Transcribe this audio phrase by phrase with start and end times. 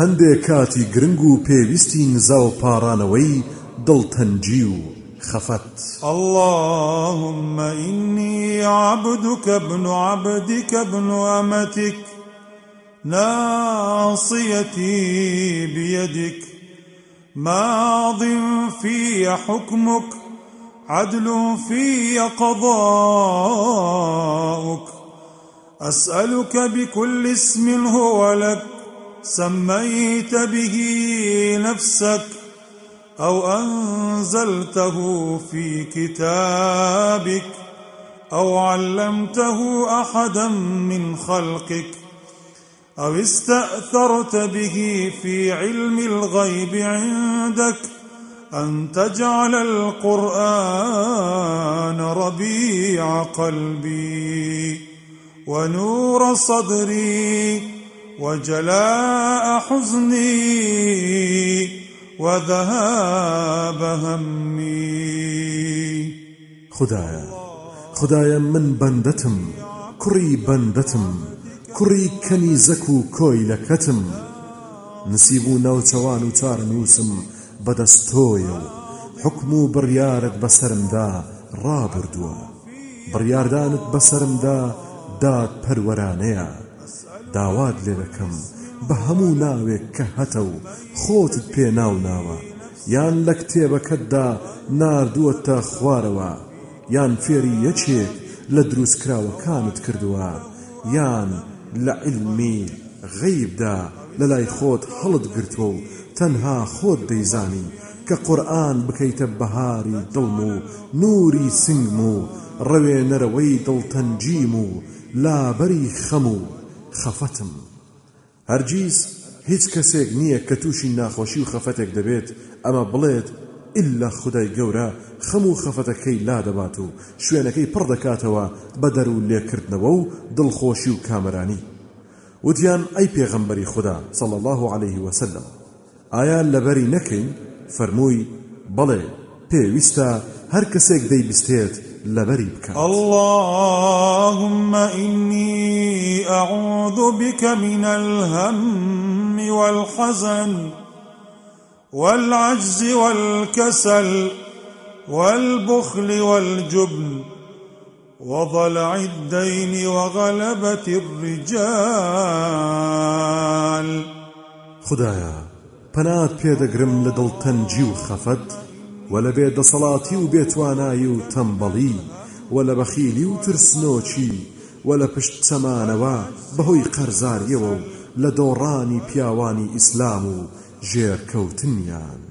[0.00, 3.34] هەندێک کاتی گرنگ و پێویستی نزا و پارانەوەی
[5.20, 6.04] خفت.
[6.04, 11.96] اللهم إني عبدك ابن عبدك ابن أمتك
[13.04, 14.86] ناصيتي
[15.66, 16.42] بيدك
[17.36, 18.22] ماض
[18.82, 20.04] في حكمك
[20.88, 23.20] عدل في قضاؤك
[25.80, 28.79] أسألك بكل اسم هو لك
[29.22, 30.76] سميت به
[31.60, 32.26] نفسك
[33.20, 34.96] أو أنزلته
[35.38, 37.44] في كتابك
[38.32, 41.90] أو علمته أحدا من خلقك
[42.98, 47.78] أو استأثرت به في علم الغيب عندك
[48.54, 50.80] أن تجعل القرآن
[52.00, 54.80] ربيع قلبي
[55.46, 57.79] ونور صدري
[58.20, 60.40] وجلاء حزني
[62.18, 65.40] وذهاب همي.
[66.70, 67.26] خدايا
[67.94, 69.38] خدايا من بندتم
[69.98, 71.14] كري بندتم
[71.74, 74.02] كري كنيزكو كوي لكتم
[75.06, 77.22] نسيبو نوتوان وتار نوسم
[77.66, 78.68] بەدەستۆیە و
[79.22, 81.08] حکم و بڕیارت بەسرمدا
[81.62, 82.36] ڕابردووە
[83.12, 84.60] بڕیاردانت بەسرمدا
[85.22, 86.48] داد پەروەرانەیە
[87.36, 88.34] داوات لێ دەکەم.
[88.86, 90.52] بە هەموو ناوێک کە هەتە و
[91.00, 92.38] خۆتت پێ ناو ناوە.
[92.94, 94.28] یان لە کتێبەکەتدا
[94.80, 96.32] ناردووەتە خوارەوە.
[96.94, 98.12] یان فێری یەکێک
[98.54, 100.30] لە دروستکراوەکانت کردووە.
[100.96, 101.30] یان
[101.84, 102.60] لە علمی
[103.18, 103.78] غەیبدا
[104.18, 105.82] لە لای خۆت هەڵت گرتووە و
[106.18, 107.66] تەنها خۆت دەیزانی
[108.06, 110.52] کە قورآن بکەیتە بەهاری دڵم و
[111.02, 112.16] نوری سنگم و
[112.68, 114.66] ڕەوێنەرەوەی دڵتەنجیم و
[115.24, 116.38] لابەری خەم و
[117.02, 117.50] خەفەتم.
[118.50, 118.96] هەرگیز
[119.50, 122.28] هیچ کەسێک نییە کە تووشی ناخۆشی و خەفەتێک دەبێت
[122.64, 123.28] ئەمە بڵێت
[123.78, 124.88] ئللا خدای گەورە
[125.28, 126.86] خەم و خەفەتەکەی لا دەبات و
[127.24, 128.44] شوێنەکەی پڕ دەکاتەوە
[128.80, 131.60] بە دەر و لێکردنەوە و دڵخۆشی و کامرانی.
[132.44, 135.46] وتیان ئەی پێغەمبەری خوددا صلى الله عليه وسلم
[136.14, 137.28] ئایا لەبەری نەکەین؟
[137.76, 138.26] فەرمووی
[138.76, 139.02] بەڵێ
[139.50, 140.08] پێویستە
[140.54, 141.74] هەر کەسێک دەیبستێت
[142.16, 150.52] لەبەری بکات اللهم إني أعوذ بك من الهم والحزن
[151.92, 154.30] والعجز والكسل
[155.08, 157.22] والبخل والجبن
[158.20, 162.10] وضلع الدين وغلبة الرجال.
[164.82, 165.34] خدایا
[165.94, 168.69] پەنات پێدەگرم لە دڵتەنجی و خەفەت
[169.10, 171.96] و لە بێدەسەڵاتی و بێتوانایی و تەمبەڵی
[172.54, 174.32] و لە بەخیلی و ترسنۆچی
[174.86, 176.16] و لە پشت چەمانەوە
[176.56, 177.84] بەهۆی قەرزاریەوە و
[178.22, 180.38] لە دۆڕانی پیاوانی ئیسلام و
[180.88, 182.29] ژێرکەوتنیان